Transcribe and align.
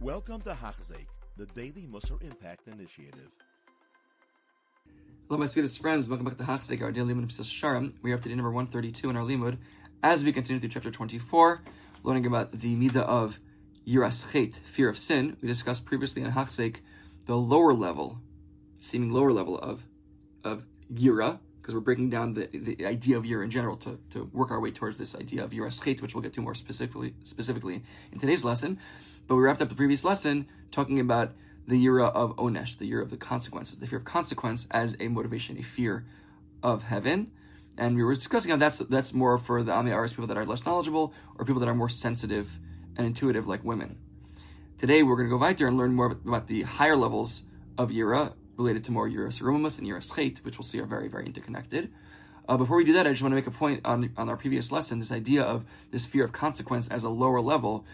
Welcome 0.00 0.40
to 0.42 0.50
Hachzeik, 0.50 1.08
the 1.36 1.46
Daily 1.46 1.88
Musar 1.90 2.22
Impact 2.22 2.68
Initiative. 2.68 3.32
Hello, 5.26 5.40
my 5.40 5.46
sweetest 5.46 5.82
friends. 5.82 6.08
Welcome 6.08 6.24
back 6.24 6.38
to 6.38 6.44
Hachzeik, 6.44 6.82
our 6.82 6.92
daily 6.92 7.14
limud 7.14 7.24
of 7.24 7.30
Sharim. 7.30 7.96
We 8.00 8.12
are 8.12 8.14
up 8.14 8.20
to 8.20 8.28
day 8.28 8.36
number 8.36 8.52
132 8.52 9.10
in 9.10 9.16
our 9.16 9.24
limud 9.24 9.58
as 10.04 10.22
we 10.22 10.32
continue 10.32 10.60
through 10.60 10.68
chapter 10.68 10.92
24, 10.92 11.64
learning 12.04 12.26
about 12.26 12.52
the 12.52 12.76
midah 12.76 13.02
of 13.02 13.40
yiras 13.84 14.30
chet, 14.30 14.60
fear 14.70 14.88
of 14.88 14.96
sin. 14.96 15.36
We 15.42 15.48
discussed 15.48 15.84
previously 15.84 16.22
in 16.22 16.30
Hachzeik 16.30 16.76
the 17.26 17.36
lower 17.36 17.74
level, 17.74 18.20
seeming 18.78 19.10
lower 19.10 19.32
level 19.32 19.58
of 19.58 19.82
of 20.44 20.64
yira, 20.94 21.40
because 21.60 21.74
we're 21.74 21.80
breaking 21.80 22.10
down 22.10 22.34
the, 22.34 22.46
the 22.52 22.86
idea 22.86 23.16
of 23.16 23.24
yira 23.24 23.42
in 23.42 23.50
general 23.50 23.76
to, 23.78 23.98
to 24.10 24.30
work 24.32 24.52
our 24.52 24.60
way 24.60 24.70
towards 24.70 24.96
this 24.96 25.16
idea 25.16 25.42
of 25.42 25.50
chet, 25.50 26.00
which 26.00 26.14
we'll 26.14 26.22
get 26.22 26.34
to 26.34 26.40
more 26.40 26.54
specifically 26.54 27.14
specifically 27.24 27.82
in 28.12 28.20
today's 28.20 28.44
lesson. 28.44 28.78
But 29.28 29.36
we 29.36 29.42
wrapped 29.42 29.60
up 29.60 29.68
the 29.68 29.74
previous 29.74 30.04
lesson 30.04 30.48
talking 30.70 30.98
about 30.98 31.32
the 31.66 31.84
yira 31.84 32.10
of 32.14 32.34
onesh, 32.36 32.78
the 32.78 32.90
yira 32.90 33.02
of 33.02 33.10
the 33.10 33.18
consequences, 33.18 33.78
the 33.78 33.86
fear 33.86 33.98
of 33.98 34.04
consequence 34.06 34.66
as 34.70 34.96
a 34.98 35.08
motivation, 35.08 35.58
a 35.58 35.62
fear 35.62 36.06
of 36.62 36.84
heaven. 36.84 37.30
And 37.76 37.94
we 37.94 38.02
were 38.02 38.14
discussing 38.14 38.50
how 38.50 38.56
that's 38.56 38.78
that's 38.78 39.12
more 39.12 39.36
for 39.36 39.62
the 39.62 39.72
Ami 39.72 39.92
Aris 39.92 40.14
people 40.14 40.26
that 40.26 40.38
are 40.38 40.46
less 40.46 40.64
knowledgeable 40.64 41.12
or 41.36 41.44
people 41.44 41.60
that 41.60 41.68
are 41.68 41.74
more 41.74 41.90
sensitive 41.90 42.58
and 42.96 43.06
intuitive 43.06 43.46
like 43.46 43.62
women. 43.62 43.98
Today 44.78 45.02
we're 45.02 45.16
going 45.16 45.28
to 45.28 45.36
go 45.36 45.40
right 45.40 45.56
there 45.56 45.68
and 45.68 45.76
learn 45.76 45.94
more 45.94 46.06
about 46.06 46.48
the 46.48 46.62
higher 46.62 46.96
levels 46.96 47.42
of 47.76 47.90
yira 47.90 48.32
related 48.56 48.82
to 48.84 48.92
more 48.92 49.08
yiras 49.08 49.42
rumamus 49.42 49.78
and 49.78 49.86
yiras 49.86 50.16
chet, 50.16 50.38
which 50.44 50.56
we'll 50.56 50.64
see 50.64 50.80
are 50.80 50.86
very, 50.86 51.08
very 51.08 51.26
interconnected. 51.26 51.92
Uh, 52.48 52.56
before 52.56 52.78
we 52.78 52.84
do 52.84 52.94
that, 52.94 53.06
I 53.06 53.10
just 53.10 53.20
want 53.22 53.32
to 53.32 53.36
make 53.36 53.46
a 53.46 53.50
point 53.50 53.82
on, 53.84 54.10
on 54.16 54.30
our 54.30 54.36
previous 54.38 54.72
lesson, 54.72 54.98
this 54.98 55.12
idea 55.12 55.42
of 55.42 55.66
this 55.90 56.06
fear 56.06 56.24
of 56.24 56.32
consequence 56.32 56.88
as 56.88 57.04
a 57.04 57.10
lower 57.10 57.42
level 57.42 57.84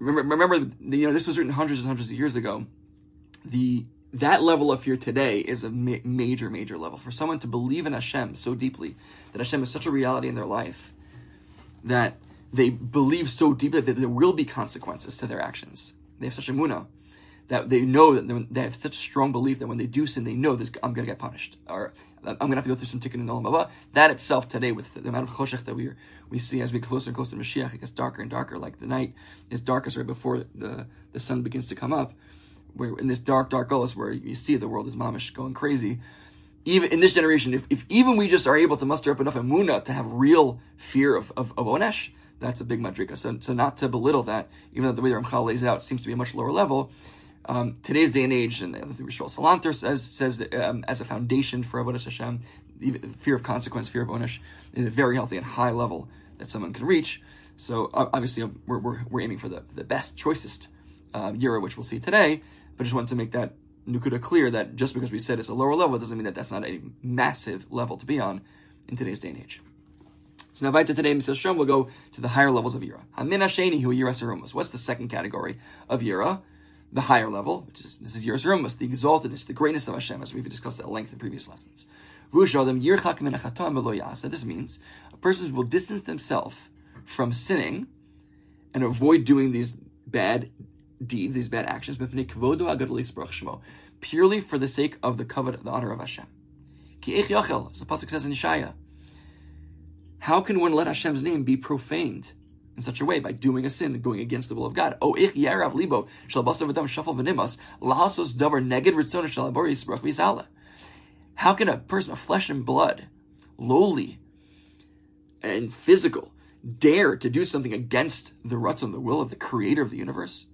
remember, 0.00 0.34
remember, 0.34 0.76
you 0.96 1.06
know, 1.06 1.12
this 1.12 1.26
was 1.26 1.38
written 1.38 1.52
hundreds 1.52 1.80
and 1.80 1.86
hundreds 1.86 2.10
of 2.10 2.18
years 2.18 2.34
ago. 2.34 2.66
The 3.44 3.84
that 4.12 4.42
level 4.42 4.72
of 4.72 4.80
fear 4.82 4.96
today 4.96 5.38
is 5.38 5.62
a 5.62 5.70
ma- 5.70 5.98
major, 6.02 6.50
major 6.50 6.76
level 6.76 6.98
for 6.98 7.12
someone 7.12 7.38
to 7.38 7.46
believe 7.46 7.86
in 7.86 7.92
Hashem 7.92 8.34
so 8.34 8.56
deeply 8.56 8.96
that 9.32 9.38
Hashem 9.38 9.62
is 9.62 9.70
such 9.70 9.86
a 9.86 9.90
reality 9.90 10.26
in 10.26 10.34
their 10.34 10.46
life 10.46 10.92
that 11.84 12.16
they 12.52 12.70
believe 12.70 13.30
so 13.30 13.54
deeply 13.54 13.80
that 13.80 13.92
there 13.92 14.08
will 14.08 14.32
be 14.32 14.44
consequences 14.44 15.16
to 15.18 15.26
their 15.26 15.40
actions. 15.40 15.94
They 16.18 16.26
have 16.26 16.34
such 16.34 16.48
emuna 16.48 16.86
that 17.50 17.68
they 17.68 17.80
know 17.80 18.14
that 18.14 18.46
they 18.48 18.60
have 18.60 18.76
such 18.76 18.94
strong 18.94 19.32
belief 19.32 19.58
that 19.58 19.66
when 19.66 19.76
they 19.76 19.86
do 19.86 20.06
sin, 20.06 20.22
they 20.22 20.36
know 20.36 20.54
this, 20.54 20.70
I'm 20.84 20.92
going 20.94 21.04
to 21.04 21.10
get 21.10 21.18
punished, 21.18 21.56
or 21.66 21.92
I'm 22.24 22.36
going 22.36 22.50
to 22.50 22.56
have 22.56 22.64
to 22.64 22.70
go 22.70 22.76
through 22.76 22.86
some 22.86 23.00
in 23.12 23.26
the 23.26 23.32
Olam 23.32 23.68
That 23.92 24.12
itself 24.12 24.48
today, 24.48 24.70
with 24.70 24.94
the 24.94 25.08
amount 25.08 25.28
of 25.28 25.34
choshech 25.34 25.64
that 25.64 25.74
we 25.74 25.90
we 26.30 26.38
see 26.38 26.60
as 26.60 26.72
we 26.72 26.78
get 26.78 26.88
closer 26.88 27.10
and 27.10 27.16
closer 27.16 27.32
to 27.32 27.36
Mashiach, 27.36 27.74
it 27.74 27.80
gets 27.80 27.90
darker 27.90 28.22
and 28.22 28.30
darker. 28.30 28.56
Like 28.56 28.78
the 28.78 28.86
night 28.86 29.14
is 29.50 29.60
darkest 29.60 29.96
right 29.96 30.06
before 30.06 30.44
the 30.54 30.86
the 31.12 31.18
sun 31.18 31.42
begins 31.42 31.66
to 31.66 31.74
come 31.74 31.92
up. 31.92 32.12
Where 32.74 32.96
in 32.96 33.08
this 33.08 33.18
dark, 33.18 33.50
dark 33.50 33.68
gullis 33.68 33.96
where 33.96 34.12
you 34.12 34.36
see 34.36 34.56
the 34.56 34.68
world 34.68 34.86
is 34.86 34.94
mamish 34.94 35.34
going 35.34 35.54
crazy. 35.54 35.98
Even 36.64 36.92
in 36.92 37.00
this 37.00 37.14
generation, 37.14 37.52
if, 37.52 37.66
if 37.68 37.84
even 37.88 38.16
we 38.16 38.28
just 38.28 38.46
are 38.46 38.56
able 38.56 38.76
to 38.76 38.86
muster 38.86 39.10
up 39.10 39.18
enough 39.18 39.34
emuna 39.34 39.84
to 39.86 39.92
have 39.92 40.06
real 40.06 40.60
fear 40.76 41.16
of, 41.16 41.32
of, 41.36 41.52
of 41.58 41.66
Onesh, 41.66 42.10
that's 42.38 42.60
a 42.60 42.64
big 42.64 42.80
madrika. 42.80 43.16
So, 43.16 43.38
so 43.40 43.54
not 43.54 43.78
to 43.78 43.88
belittle 43.88 44.22
that, 44.24 44.48
even 44.72 44.84
though 44.84 44.92
the 44.92 45.00
way 45.00 45.08
the 45.08 45.16
Ramchal 45.16 45.46
lays 45.46 45.62
it 45.62 45.66
out 45.66 45.82
seems 45.82 46.02
to 46.02 46.06
be 46.06 46.12
a 46.12 46.16
much 46.18 46.34
lower 46.34 46.52
level, 46.52 46.92
um, 47.50 47.78
today's 47.82 48.12
day 48.12 48.22
and 48.22 48.32
age, 48.32 48.62
and 48.62 48.74
the 48.74 49.02
Rishon 49.02 49.26
Salanter 49.26 49.74
says 49.74 50.04
says 50.04 50.38
that, 50.38 50.54
um, 50.54 50.84
as 50.86 51.00
a 51.00 51.04
foundation 51.04 51.64
for 51.64 51.82
avodas 51.82 52.04
Hashem, 52.04 52.42
fear 53.18 53.34
of 53.34 53.42
consequence, 53.42 53.88
fear 53.88 54.02
of 54.02 54.08
onish, 54.08 54.38
is 54.72 54.86
a 54.86 54.90
very 54.90 55.16
healthy 55.16 55.36
and 55.36 55.44
high 55.44 55.72
level 55.72 56.08
that 56.38 56.48
someone 56.48 56.72
can 56.72 56.86
reach. 56.86 57.20
So 57.56 57.90
obviously, 57.92 58.48
we're, 58.68 58.78
we're, 58.78 59.00
we're 59.10 59.20
aiming 59.20 59.38
for 59.38 59.48
the, 59.48 59.64
the 59.74 59.82
best, 59.82 60.16
choicest 60.16 60.68
uh, 61.12 61.32
yira, 61.32 61.60
which 61.60 61.76
we'll 61.76 61.82
see 61.82 61.98
today. 61.98 62.40
But 62.76 62.84
I 62.84 62.84
just 62.84 62.94
wanted 62.94 63.08
to 63.08 63.16
make 63.16 63.32
that 63.32 63.54
nukuda 63.86 64.20
clear 64.20 64.48
that 64.52 64.76
just 64.76 64.94
because 64.94 65.10
we 65.10 65.18
said 65.18 65.40
it's 65.40 65.48
a 65.48 65.54
lower 65.54 65.74
level 65.74 65.98
doesn't 65.98 66.16
mean 66.16 66.26
that 66.26 66.36
that's 66.36 66.52
not 66.52 66.64
a 66.64 66.80
massive 67.02 67.66
level 67.72 67.96
to 67.96 68.06
be 68.06 68.20
on 68.20 68.42
in 68.86 68.96
today's 68.96 69.18
day 69.18 69.30
and 69.30 69.38
age. 69.38 69.60
So 70.52 70.70
now, 70.70 70.82
to 70.82 70.94
today, 70.94 71.14
Mr. 71.14 71.34
Shem 71.34 71.56
will 71.56 71.64
go 71.64 71.88
to 72.12 72.20
the 72.20 72.28
higher 72.28 72.52
levels 72.52 72.76
of 72.76 72.82
yira. 72.82 73.00
Hamina 73.18 73.46
sheni 73.46 73.82
hu 73.82 73.92
yiras 73.92 74.54
What's 74.54 74.70
the 74.70 74.78
second 74.78 75.08
category 75.08 75.58
of 75.88 76.00
yira? 76.00 76.42
The 76.92 77.02
higher 77.02 77.30
level, 77.30 77.62
which 77.62 77.80
is 77.80 77.98
this 77.98 78.16
is 78.16 78.26
Yerushalayim, 78.26 78.76
the 78.78 78.88
exaltedness, 78.88 79.46
the 79.46 79.52
greatness 79.52 79.86
of 79.86 79.94
Hashem, 79.94 80.22
as 80.22 80.34
we've 80.34 80.48
discussed 80.48 80.80
at 80.80 80.88
length 80.88 81.12
in 81.12 81.20
previous 81.20 81.46
lessons. 81.48 81.86
This 82.32 82.54
means 84.44 84.80
a 85.12 85.16
person 85.16 85.54
will 85.54 85.62
distance 85.62 86.02
themselves 86.02 86.56
from 87.04 87.32
sinning 87.32 87.86
and 88.74 88.82
avoid 88.82 89.24
doing 89.24 89.52
these 89.52 89.76
bad 90.06 90.50
deeds, 91.04 91.34
these 91.34 91.48
bad 91.48 91.66
actions, 91.66 91.96
purely 94.00 94.40
for 94.40 94.58
the 94.58 94.68
sake 94.68 94.96
of 95.02 95.16
the 95.16 95.24
kavod, 95.24 95.62
the 95.62 95.70
honor 95.70 95.92
of 95.92 96.00
Hashem. 96.00 96.26
As 97.06 97.28
the 97.28 97.86
pasuk 97.86 98.10
says 98.10 98.26
in 98.26 98.32
Shaya, 98.32 98.74
how 100.20 100.40
can 100.40 100.60
one 100.60 100.72
let 100.72 100.86
Hashem's 100.86 101.22
name 101.22 101.44
be 101.44 101.56
profaned? 101.56 102.32
In 102.80 102.84
such 102.84 103.02
a 103.02 103.04
way 103.04 103.20
by 103.20 103.32
doing 103.32 103.66
a 103.66 103.70
sin, 103.70 104.00
going 104.00 104.20
against 104.20 104.48
the 104.48 104.54
will 104.54 104.64
of 104.64 104.72
God. 104.72 104.96
Oh, 105.02 105.10
libo 105.10 106.08
shal 106.28 106.42
basav 106.42 106.72
v'dam 106.72 106.88
shafal. 106.88 107.14
How 111.34 111.54
can 111.54 111.68
a 111.68 111.76
person 111.76 112.12
of 112.12 112.18
flesh 112.18 112.48
and 112.48 112.64
blood, 112.64 113.06
lowly 113.58 114.18
and 115.42 115.74
physical, 115.74 116.32
dare 116.78 117.16
to 117.16 117.28
do 117.28 117.44
something 117.44 117.74
against 117.74 118.32
the 118.42 118.56
ratzon, 118.56 118.92
the 118.92 119.00
will 119.00 119.20
of 119.20 119.28
the 119.28 119.36
Creator 119.36 119.82
of 119.82 119.90
the 119.90 119.98
universe? 119.98 120.46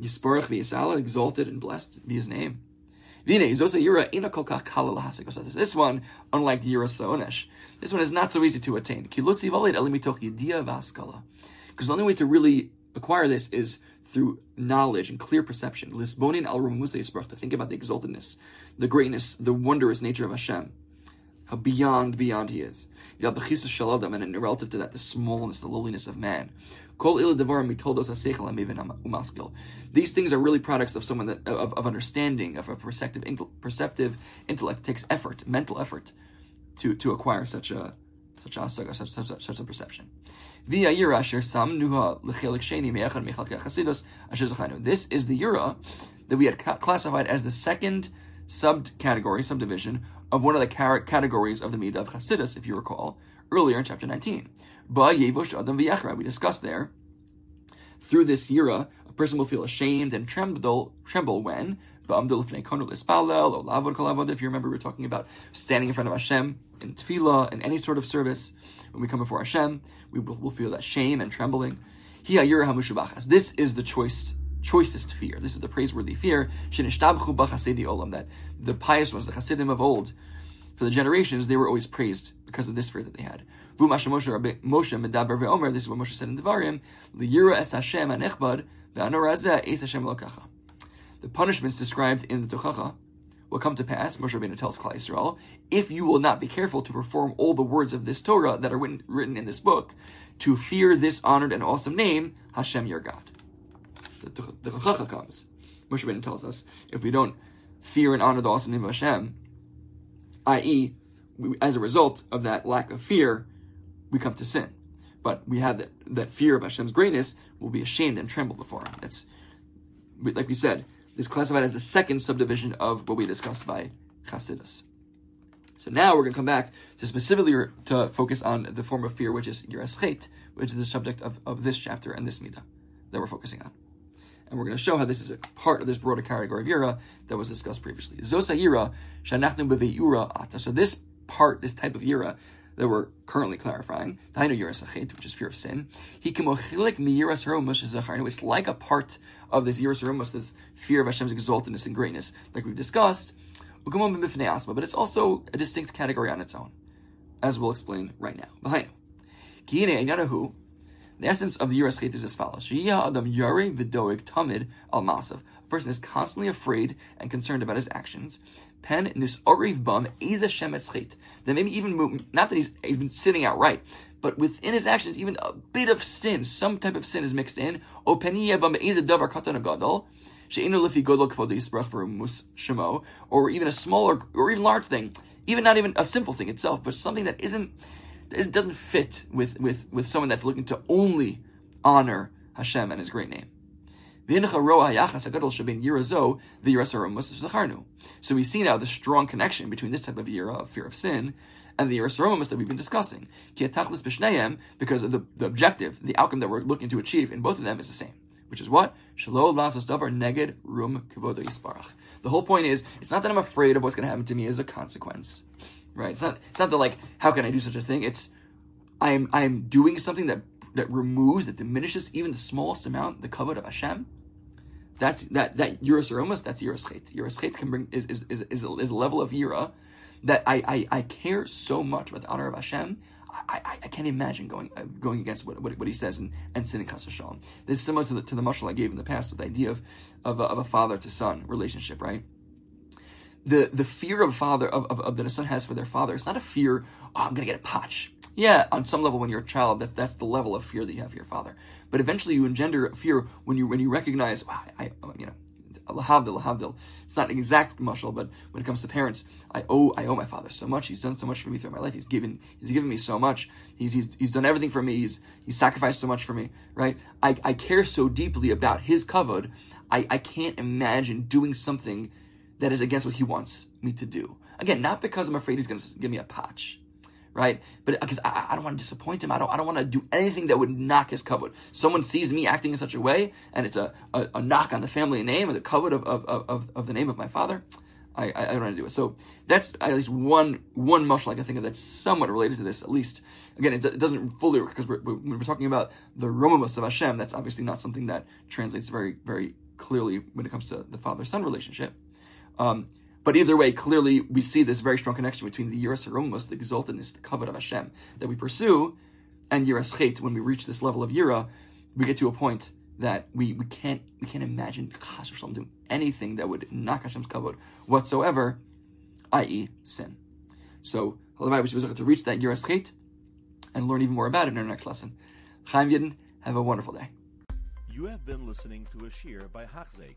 Yisborach 0.00 0.46
v'yisala, 0.46 0.98
exalted 0.98 1.48
and 1.48 1.60
blessed 1.60 2.06
be 2.06 2.14
His 2.14 2.28
name. 2.28 2.60
This 5.54 5.76
one, 5.76 6.02
unlike 6.32 6.62
the 6.62 6.72
Yira 6.72 7.46
this 7.80 7.92
one 7.92 8.00
is 8.00 8.10
not 8.10 8.32
so 8.32 8.42
easy 8.42 8.58
to 8.60 8.76
attain. 8.76 9.02
Because 9.02 9.38
the 9.38 9.50
only 11.90 12.04
way 12.04 12.14
to 12.14 12.24
really 12.24 12.70
acquire 12.94 13.28
this 13.28 13.50
is 13.50 13.80
through 14.02 14.40
knowledge 14.56 15.10
and 15.10 15.20
clear 15.20 15.42
perception. 15.42 15.92
Lisbonin 15.92 16.46
al 16.46 16.58
to 17.28 17.36
think 17.36 17.52
about 17.52 17.68
the 17.68 17.76
exaltedness, 17.76 18.38
the 18.78 18.88
greatness, 18.88 19.34
the 19.34 19.52
wondrous 19.52 20.00
nature 20.00 20.24
of 20.24 20.30
Hashem. 20.30 20.72
How 21.48 21.56
beyond, 21.56 22.18
beyond 22.18 22.50
he 22.50 22.60
is. 22.60 22.90
And 23.20 24.42
relative 24.42 24.70
to 24.70 24.78
that, 24.78 24.92
the 24.92 24.98
smallness, 24.98 25.60
the 25.60 25.68
lowliness 25.68 26.06
of 26.06 26.16
man. 26.16 26.50
These 29.92 30.12
things 30.12 30.32
are 30.32 30.38
really 30.38 30.58
products 30.58 30.94
of 30.94 31.04
someone 31.04 31.26
that 31.26 31.48
of, 31.48 31.72
of 31.72 31.86
understanding, 31.86 32.58
of 32.58 32.68
a 32.68 32.76
perceptive, 32.76 33.24
perceptive 33.62 34.18
intellect. 34.46 34.80
It 34.80 34.84
takes 34.84 35.06
effort, 35.08 35.46
mental 35.46 35.80
effort 35.80 36.12
to, 36.80 36.94
to 36.94 37.12
acquire 37.12 37.46
such 37.46 37.70
a 37.70 37.94
such 38.40 38.56
a 38.56 38.68
such, 38.68 38.94
such, 39.10 39.42
such, 39.42 39.60
a 39.60 39.64
perception. 39.64 40.10
This 40.66 40.90
is 45.06 45.26
the 45.26 45.40
Yira 45.40 45.76
that 46.28 46.36
we 46.36 46.44
had 46.44 46.58
classified 46.58 47.26
as 47.26 47.42
the 47.42 47.50
second 47.50 48.10
subcategory, 48.48 49.44
subdivision 49.44 50.04
of 50.32 50.42
one 50.42 50.54
of 50.54 50.60
the 50.60 50.66
categories 50.66 51.62
of 51.62 51.70
the 51.72 51.78
Midah 51.78 51.96
of 51.96 52.08
Chasidus, 52.08 52.56
if 52.56 52.66
you 52.66 52.74
recall, 52.74 53.18
earlier 53.52 53.78
in 53.78 53.84
chapter 53.84 54.06
19. 54.06 54.48
We 54.88 56.24
discussed 56.24 56.62
there, 56.62 56.90
through 58.00 58.24
this 58.24 58.50
Yira, 58.50 58.88
a 59.06 59.12
person 59.12 59.38
will 59.38 59.44
feel 59.44 59.64
ashamed 59.64 60.12
and 60.14 60.26
tremble, 60.26 60.94
tremble 61.04 61.42
when 61.42 61.78
if 62.08 62.16
you 64.40 64.48
remember, 64.48 64.68
we 64.68 64.74
were 64.74 64.78
talking 64.78 65.04
about 65.04 65.26
standing 65.52 65.90
in 65.90 65.94
front 65.94 66.08
of 66.08 66.14
Hashem 66.14 66.58
in 66.80 66.94
tefillah, 66.94 67.52
in 67.52 67.60
any 67.60 67.76
sort 67.76 67.98
of 67.98 68.06
service. 68.06 68.54
When 68.92 69.02
we 69.02 69.08
come 69.08 69.18
before 69.18 69.40
Hashem, 69.40 69.82
we 70.10 70.18
will 70.18 70.36
we'll 70.36 70.50
feel 70.50 70.70
that 70.70 70.82
shame 70.82 71.20
and 71.20 71.30
trembling. 71.30 71.78
This 72.26 73.52
is 73.52 73.74
the 73.74 73.82
choice, 73.82 74.34
choicest 74.62 75.14
fear. 75.14 75.38
This 75.40 75.54
is 75.54 75.60
the 75.60 75.68
praiseworthy 75.68 76.14
fear. 76.14 76.48
That 76.70 78.26
the 78.60 78.74
pious 78.74 79.12
ones, 79.12 79.26
the 79.26 79.32
Hasidim 79.32 79.68
of 79.68 79.80
old, 79.80 80.12
for 80.76 80.84
the 80.84 80.90
generations, 80.90 81.48
they 81.48 81.56
were 81.56 81.66
always 81.66 81.86
praised 81.86 82.32
because 82.46 82.68
of 82.68 82.74
this 82.74 82.90
fear 82.90 83.02
that 83.02 83.14
they 83.14 83.22
had. 83.22 83.42
This 83.78 83.90
is 83.90 84.08
what 84.08 84.10
Moshe 85.98 86.12
said 86.12 86.28
in 86.28 86.36
Devarim, 86.36 86.80
the 91.20 91.28
punishments 91.28 91.78
described 91.78 92.24
in 92.24 92.46
the 92.46 92.56
Tochacha 92.56 92.94
will 93.50 93.58
come 93.58 93.74
to 93.74 93.84
pass, 93.84 94.18
Moshe 94.18 94.38
Rabbeinu 94.38 94.56
tells 94.56 94.78
Klal 94.78 94.94
Yisrael, 94.94 95.38
if 95.70 95.90
you 95.90 96.04
will 96.04 96.20
not 96.20 96.40
be 96.40 96.46
careful 96.46 96.82
to 96.82 96.92
perform 96.92 97.34
all 97.38 97.54
the 97.54 97.62
words 97.62 97.92
of 97.92 98.04
this 98.04 98.20
Torah 98.20 98.56
that 98.58 98.72
are 98.72 98.78
written 98.78 99.36
in 99.36 99.46
this 99.46 99.60
book, 99.60 99.94
to 100.40 100.56
fear 100.56 100.96
this 100.96 101.20
honored 101.24 101.52
and 101.52 101.62
awesome 101.62 101.96
name, 101.96 102.36
Hashem 102.52 102.86
your 102.86 103.00
God. 103.00 103.30
The, 104.34 104.70
Tochacha 104.70 105.08
comes. 105.08 105.46
Moshe 105.90 106.04
Rabbeinu 106.04 106.22
tells 106.22 106.44
us, 106.44 106.64
if 106.92 107.02
we 107.02 107.10
don't 107.10 107.34
fear 107.80 108.12
and 108.14 108.22
honor 108.22 108.40
the 108.40 108.50
awesome 108.50 108.72
name 108.72 108.84
of 108.84 108.90
Hashem, 108.90 109.34
i.e., 110.46 110.94
as 111.60 111.76
a 111.76 111.80
result 111.80 112.24
of 112.32 112.42
that 112.42 112.66
lack 112.66 112.90
of 112.90 113.00
fear, 113.00 113.46
we 114.10 114.18
come 114.18 114.34
to 114.34 114.44
sin. 114.44 114.70
but 115.22 115.46
we 115.48 115.60
have 115.60 115.78
that, 115.78 115.90
that 116.06 116.28
fear 116.28 116.56
of 116.56 116.62
Hashem's 116.62 116.92
greatness 116.92 117.36
will 117.60 117.70
be 117.70 117.82
ashamed 117.82 118.18
and 118.18 118.28
tremble 118.28 118.56
before 118.56 118.80
Him. 118.80 118.94
That's, 119.00 119.26
like 120.22 120.48
we 120.48 120.54
said, 120.54 120.84
is 121.16 121.28
classified 121.28 121.64
as 121.64 121.72
the 121.72 121.80
second 121.80 122.20
subdivision 122.20 122.74
of 122.74 123.08
what 123.08 123.18
we 123.18 123.26
discussed 123.26 123.66
by 123.66 123.90
Chasidus. 124.26 124.84
So 125.76 125.90
now 125.90 126.14
we're 126.14 126.22
going 126.22 126.32
to 126.32 126.36
come 126.36 126.44
back 126.44 126.72
to 126.98 127.06
specifically 127.06 127.54
to 127.84 128.08
focus 128.08 128.42
on 128.42 128.68
the 128.72 128.82
form 128.82 129.04
of 129.04 129.14
fear, 129.14 129.30
which 129.30 129.46
is 129.46 129.62
Yiras 129.62 130.28
which 130.54 130.70
is 130.70 130.76
the 130.76 130.84
subject 130.84 131.22
of, 131.22 131.38
of 131.46 131.62
this 131.62 131.78
chapter 131.78 132.10
and 132.10 132.26
this 132.26 132.40
Midah 132.40 132.62
that 133.12 133.20
we're 133.20 133.26
focusing 133.26 133.62
on. 133.62 133.70
And 134.50 134.58
we're 134.58 134.64
going 134.64 134.76
to 134.76 134.82
show 134.82 134.96
how 134.96 135.04
this 135.04 135.20
is 135.20 135.30
a 135.30 135.36
part 135.54 135.80
of 135.80 135.86
this 135.86 135.98
broader 135.98 136.22
category 136.22 136.62
of 136.62 136.66
Yira 136.66 136.98
that 137.28 137.36
was 137.36 137.48
discussed 137.48 137.82
previously. 137.82 138.18
Zosa 138.18 138.58
Yira, 138.58 138.92
Shanachnu 139.24 139.68
Ata. 140.34 140.58
So 140.58 140.70
this 140.70 141.00
part, 141.26 141.60
this 141.60 141.74
type 141.74 141.94
of 141.94 142.02
Yira 142.02 142.36
that 142.76 142.88
we're 142.88 143.08
currently 143.26 143.58
clarifying, 143.58 144.18
Tainu 144.34 144.56
Yiras 144.56 144.84
Chet, 144.94 145.12
which 145.14 145.26
is 145.26 145.34
fear 145.34 145.48
of 145.48 145.56
sin, 145.56 145.88
he 146.18 146.30
It's 148.26 148.42
like 148.42 148.68
a 148.68 148.74
part 148.74 149.18
of 149.50 149.64
this 149.64 149.80
Yiras 149.80 150.32
this 150.32 150.54
fear 150.74 151.00
of 151.00 151.06
Hashem's 151.06 151.32
exaltedness 151.32 151.86
and 151.86 151.94
greatness, 151.94 152.32
like 152.54 152.64
we've 152.64 152.76
discussed, 152.76 153.32
but 153.84 154.84
it's 154.84 154.94
also 154.94 155.44
a 155.52 155.56
distinct 155.56 155.92
category 155.92 156.30
on 156.30 156.40
its 156.40 156.54
own, 156.54 156.70
as 157.42 157.58
we'll 157.58 157.72
explain 157.72 158.12
right 158.18 158.36
now. 158.36 158.48
The 161.20 161.26
essence 161.26 161.56
of 161.56 161.70
the 161.70 161.80
Yiras 161.80 162.02
is 162.14 162.24
as 162.24 162.34
follows: 162.34 162.70
Adam 162.70 163.32
Tamid 163.32 164.66
al 164.92 165.02
Masav. 165.02 165.40
A 165.40 165.68
person 165.68 165.90
is 165.90 165.98
constantly 165.98 166.48
afraid 166.48 166.96
and 167.18 167.30
concerned 167.30 167.62
about 167.62 167.76
his 167.76 167.88
actions. 167.92 168.38
Pen 168.82 169.12
nisoriv 169.16 169.82
bum 169.82 170.08
Then 170.20 171.54
maybe 171.54 171.76
even 171.76 172.26
not 172.32 172.48
that 172.48 172.54
he's 172.54 172.70
even 172.84 173.08
sinning 173.08 173.44
outright, 173.44 173.82
but 174.20 174.38
within 174.38 174.72
his 174.72 174.86
actions, 174.86 175.18
even 175.18 175.36
a 175.40 175.52
bit 175.52 175.88
of 175.88 176.02
sin, 176.02 176.44
some 176.44 176.78
type 176.78 176.94
of 176.94 177.04
sin 177.04 177.24
is 177.24 177.34
mixed 177.34 177.58
in. 177.58 177.80
O 178.06 178.16
peniya 178.16 178.60
bum 178.60 178.74
davar 178.74 179.30
katan 179.30 179.62
gadol 179.62 180.06
or 183.30 183.50
even 183.50 183.68
a 183.68 183.72
smaller 183.72 184.18
or 184.34 184.50
even 184.50 184.62
large 184.62 184.86
thing, 184.86 185.12
even 185.46 185.64
not 185.64 185.76
even 185.76 185.92
a 185.96 186.04
simple 186.06 186.32
thing 186.32 186.48
itself, 186.48 186.82
but 186.82 186.94
something 186.94 187.24
that 187.24 187.38
isn't 187.38 187.70
it 188.30 188.52
doesn't 188.52 188.74
fit 188.74 189.24
with, 189.32 189.58
with, 189.60 189.86
with 189.92 190.06
someone 190.06 190.28
that's 190.28 190.44
looking 190.44 190.64
to 190.66 190.80
only 190.88 191.40
honor 191.84 192.30
Hashem 192.54 192.90
and 192.90 193.00
His 193.00 193.10
great 193.10 193.28
name. 193.28 193.46
So 198.20 198.34
we 198.34 198.44
see 198.44 198.62
now 198.62 198.76
the 198.76 198.86
strong 198.86 199.26
connection 199.26 199.70
between 199.70 199.90
this 199.90 200.02
type 200.02 200.18
of 200.18 200.26
yira, 200.26 200.60
of 200.60 200.70
fear 200.70 200.84
of 200.84 200.94
sin, 200.94 201.32
and 201.78 201.90
the 201.90 201.98
yiras 201.98 202.48
that 202.48 202.56
we've 202.56 202.68
been 202.68 202.76
discussing. 202.76 203.28
Because 203.56 205.02
the, 205.02 205.24
the 205.36 205.46
objective, 205.46 205.98
the 206.02 206.16
outcome 206.18 206.40
that 206.40 206.48
we're 206.48 206.60
looking 206.60 206.88
to 206.90 206.98
achieve 206.98 207.32
in 207.32 207.40
both 207.40 207.58
of 207.58 207.64
them 207.64 207.80
is 207.80 207.86
the 207.86 207.94
same 207.94 208.12
which 208.48 208.60
is 208.60 208.68
what? 208.68 208.94
Neged 209.16 210.54
rum. 210.64 211.06
The 212.22 212.28
whole 212.28 212.42
point 212.42 212.66
is, 212.66 212.82
it's 213.00 213.10
not 213.10 213.22
that 213.22 213.30
I'm 213.30 213.38
afraid 213.38 213.76
of 213.76 213.82
what's 213.82 213.94
going 213.94 214.04
to 214.04 214.08
happen 214.08 214.24
to 214.26 214.34
me 214.34 214.46
as 214.46 214.58
a 214.58 214.64
consequence, 214.64 215.44
right? 215.98 216.12
It's 216.12 216.22
not. 216.22 216.38
It's 216.50 216.58
not 216.58 216.70
that 216.70 216.76
like, 216.76 216.96
how 217.18 217.32
can 217.32 217.44
I 217.44 217.50
do 217.50 217.60
such 217.60 217.76
a 217.76 217.82
thing? 217.82 218.02
It's, 218.02 218.30
I'm 219.00 219.28
I'm 219.32 219.68
doing 219.68 219.98
something 219.98 220.26
that 220.26 220.42
that 220.74 220.90
removes, 220.90 221.46
that 221.46 221.56
diminishes 221.56 222.10
even 222.14 222.30
the 222.30 222.36
smallest 222.36 222.86
amount 222.86 223.22
the 223.22 223.28
kavod 223.28 223.58
of 223.58 223.64
Hashem. 223.64 224.06
That's 224.98 225.22
that 225.24 225.56
that 225.58 225.82
yiras 225.82 226.10
aromas. 226.10 226.42
That's 226.42 226.62
yiras 226.62 226.88
chet. 226.88 227.04
Yiras 227.06 227.40
chet 227.40 227.54
can 227.54 227.70
bring 227.70 227.88
is 227.92 228.06
is 228.06 228.24
is 228.28 228.42
is 228.42 228.64
a, 228.64 228.72
is 228.76 228.90
a 228.90 228.94
level 228.94 229.20
of 229.20 229.30
yira 229.32 229.72
that 230.24 230.42
I, 230.46 230.62
I 230.66 230.98
I 230.98 231.02
care 231.02 231.46
so 231.46 231.82
much 231.82 232.10
about 232.10 232.22
the 232.22 232.28
honor 232.28 232.46
of 232.46 232.54
Hashem. 232.54 232.98
I, 233.48 233.60
I, 233.64 233.78
I, 233.84 233.88
can't 233.88 234.08
imagine 234.08 234.48
going 234.48 234.70
uh, 234.76 234.82
going 234.82 235.20
against 235.20 235.46
what, 235.46 235.62
what, 235.62 235.78
what, 235.78 235.86
he 235.86 235.94
says 235.94 236.18
and, 236.18 236.32
and 236.54 236.66
sinning 236.66 236.86
This 236.86 237.78
is 237.78 237.80
similar 237.80 238.04
to 238.06 238.14
the, 238.14 238.22
to 238.22 238.34
the 238.34 238.42
mushal 238.42 238.68
I 238.68 238.72
gave 238.72 238.90
in 238.90 238.96
the 238.96 239.04
past, 239.04 239.36
the 239.36 239.44
idea 239.44 239.70
of, 239.70 239.80
of, 240.24 240.40
a, 240.40 240.44
of 240.44 240.58
a 240.58 240.64
father 240.64 240.98
to 240.98 241.10
son 241.10 241.44
relationship, 241.46 242.02
right? 242.02 242.24
The 243.48 243.70
the 243.72 243.84
fear 243.84 244.22
of 244.22 244.34
father 244.34 244.68
of, 244.68 244.86
of, 244.90 245.00
of, 245.00 245.16
that 245.16 245.26
a 245.26 245.30
son 245.30 245.46
has 245.46 245.64
for 245.64 245.74
their 245.74 245.86
father, 245.86 246.14
it's 246.14 246.26
not 246.26 246.36
a 246.36 246.40
fear, 246.40 246.84
oh, 247.16 247.22
I'm 247.22 247.34
gonna 247.34 247.46
get 247.46 247.56
a 247.56 247.60
patch. 247.60 248.12
Yeah, 248.36 248.68
on 248.70 248.84
some 248.84 249.02
level 249.02 249.18
when 249.18 249.30
you're 249.30 249.40
a 249.40 249.44
child, 249.44 249.80
that's 249.80 249.92
that's 249.92 250.12
the 250.14 250.26
level 250.26 250.54
of 250.54 250.64
fear 250.64 250.84
that 250.84 250.92
you 250.92 251.00
have 251.00 251.10
for 251.10 251.16
your 251.16 251.24
father. 251.24 251.56
But 251.90 252.00
eventually 252.00 252.34
you 252.34 252.44
engender 252.44 252.90
fear 252.94 253.26
when 253.44 253.56
you 253.56 253.66
when 253.66 253.80
you 253.80 253.90
recognize, 253.90 254.46
wow, 254.46 254.60
I, 254.78 254.92
you 255.18 255.26
know. 255.26 255.32
It's 255.90 257.16
not 257.16 257.30
an 257.30 257.38
exact 257.38 257.80
mushal, 257.80 258.14
but 258.14 258.28
when 258.50 258.62
it 258.62 258.66
comes 258.66 258.82
to 258.82 258.88
parents, 258.88 259.24
I 259.54 259.64
owe 259.70 259.94
I 259.96 260.04
owe 260.04 260.14
my 260.14 260.26
father 260.26 260.50
so 260.50 260.66
much. 260.68 260.88
He's 260.88 261.00
done 261.00 261.16
so 261.16 261.26
much 261.26 261.40
for 261.40 261.48
me 261.48 261.56
throughout 261.56 261.76
my 261.76 261.80
life. 261.80 261.94
He's 261.94 262.04
given 262.04 262.40
he's 262.60 262.70
given 262.70 262.90
me 262.90 262.98
so 262.98 263.18
much. 263.18 263.48
He's 263.78 263.94
he's, 263.94 264.14
he's 264.18 264.32
done 264.32 264.44
everything 264.44 264.68
for 264.68 264.82
me. 264.82 264.96
He's 264.96 265.22
he's 265.46 265.56
sacrificed 265.56 266.00
so 266.00 266.06
much 266.06 266.24
for 266.24 266.34
me. 266.34 266.50
Right? 266.74 266.98
I, 267.22 267.36
I 267.42 267.52
care 267.54 267.84
so 267.84 268.10
deeply 268.10 268.50
about 268.50 268.82
his 268.82 269.06
kavod. 269.06 269.50
I, 269.90 270.06
I 270.10 270.18
can't 270.18 270.58
imagine 270.58 271.22
doing 271.22 271.54
something 271.54 272.10
that 272.58 272.72
is 272.72 272.80
against 272.80 273.06
what 273.06 273.16
he 273.16 273.24
wants 273.24 273.68
me 273.82 273.92
to 273.92 274.06
do. 274.06 274.36
Again, 274.58 274.80
not 274.80 275.00
because 275.00 275.28
I'm 275.28 275.36
afraid 275.36 275.58
he's 275.58 275.66
going 275.66 275.80
to 275.80 275.98
give 275.98 276.10
me 276.10 276.18
a 276.18 276.24
patch 276.24 276.80
right? 277.38 277.62
But 277.84 277.94
uh, 277.94 277.98
because 278.00 278.18
I, 278.24 278.48
I, 278.50 278.54
don't 278.56 278.64
want 278.64 278.76
to 278.76 278.82
disappoint 278.82 279.22
him, 279.22 279.30
I 279.30 279.38
don't, 279.38 279.48
I 279.48 279.56
don't 279.56 279.66
want 279.66 279.78
to 279.78 279.84
do 279.84 280.04
anything 280.10 280.48
that 280.48 280.58
would 280.58 280.70
knock 280.70 281.10
his 281.10 281.22
kavod. 281.22 281.52
Someone 281.70 282.02
sees 282.02 282.32
me 282.32 282.46
acting 282.46 282.72
in 282.72 282.78
such 282.78 282.94
a 282.94 283.00
way, 283.00 283.32
and 283.52 283.64
it's 283.64 283.76
a, 283.76 283.92
a, 284.12 284.28
a 284.34 284.42
knock 284.42 284.72
on 284.72 284.80
the 284.80 284.88
family 284.88 285.22
name 285.22 285.48
or 285.48 285.52
the 285.52 285.60
kavod 285.60 285.92
of, 285.92 286.02
of, 286.04 286.24
of, 286.26 286.68
of 286.74 286.86
the 286.86 286.92
name 286.92 287.08
of 287.08 287.16
my 287.16 287.28
father. 287.28 287.62
I, 288.16 288.32
I, 288.34 288.46
don't 288.46 288.62
want 288.62 288.76
to 288.76 288.82
do 288.82 288.86
it. 288.86 288.90
So 288.90 289.14
that's 289.46 289.74
at 289.80 289.94
least 289.94 290.08
one 290.08 290.64
one 290.74 291.04
mushal 291.04 291.30
I 291.30 291.36
can 291.36 291.44
think 291.44 291.58
of 291.58 291.62
that's 291.62 291.78
somewhat 291.78 292.28
related 292.28 292.56
to 292.56 292.64
this. 292.64 292.82
At 292.82 292.90
least 292.90 293.22
again, 293.56 293.72
it, 293.72 293.84
it 293.84 293.98
doesn't 294.00 294.30
fully 294.40 294.60
work 294.60 294.70
because 294.70 294.88
we're, 294.88 295.00
we're 295.00 295.38
talking 295.38 295.66
about 295.66 295.92
the 296.16 296.28
romamus 296.28 296.76
of 296.76 296.82
Hashem. 296.82 297.16
That's 297.16 297.32
obviously 297.32 297.62
not 297.62 297.80
something 297.80 298.06
that 298.06 298.26
translates 298.48 298.88
very 298.88 299.18
very 299.24 299.54
clearly 299.76 300.16
when 300.34 300.44
it 300.44 300.48
comes 300.48 300.68
to 300.70 300.84
the 300.90 300.98
father 300.98 301.24
son 301.24 301.44
relationship. 301.44 301.92
Um, 302.58 302.88
but 303.24 303.36
either 303.36 303.56
way, 303.56 303.72
clearly 303.72 304.22
we 304.22 304.40
see 304.40 304.62
this 304.62 304.80
very 304.80 304.98
strong 304.98 305.14
connection 305.14 305.46
between 305.46 305.70
the 305.70 305.84
Yiras 305.84 306.08
Harumas, 306.08 306.48
the 306.48 306.56
exaltedness, 306.56 307.12
the 307.12 307.18
kavod 307.20 307.48
of 307.48 307.54
Hashem 307.54 307.90
that 308.18 308.26
we 308.26 308.34
pursue, 308.34 308.96
and 309.50 309.66
Yiras 309.66 309.96
Chet. 309.96 310.20
When 310.20 310.34
we 310.34 310.40
reach 310.40 310.66
this 310.66 310.82
level 310.82 311.02
of 311.02 311.10
Yira, 311.10 311.48
we 311.96 312.06
get 312.06 312.16
to 312.18 312.28
a 312.28 312.32
point 312.32 312.70
that 312.98 313.28
we, 313.34 313.52
we 313.52 313.66
can't 313.66 314.02
we 314.20 314.26
can't 314.26 314.42
imagine 314.42 314.92
doing 315.52 315.70
anything 315.90 316.36
that 316.36 316.48
would 316.48 316.70
knock 316.72 317.02
Hashem's 317.02 317.26
kavod 317.26 317.56
whatsoever, 317.86 318.58
i.e., 319.32 319.68
sin. 319.84 320.16
So, 320.82 321.18
we 321.38 321.68
should 321.68 321.96
to 321.96 322.04
reach 322.04 322.24
that 322.24 322.40
Yiras 322.40 322.66
Chet 322.66 322.92
and 323.74 323.88
learn 323.88 324.02
even 324.02 324.14
more 324.14 324.26
about 324.26 324.48
it 324.48 324.52
in 324.52 324.58
our 324.58 324.64
next 324.64 324.86
lesson. 324.86 325.16
Chaim 325.66 325.90
Yidden, 325.90 326.16
have 326.40 326.56
a 326.56 326.62
wonderful 326.62 326.94
day. 326.94 327.10
You 327.90 328.06
have 328.06 328.24
been 328.24 328.46
listening 328.46 328.86
to 328.92 329.06
a 329.06 329.10
shiur 329.10 329.50
by 329.52 329.64
Hachzeik. 329.64 330.16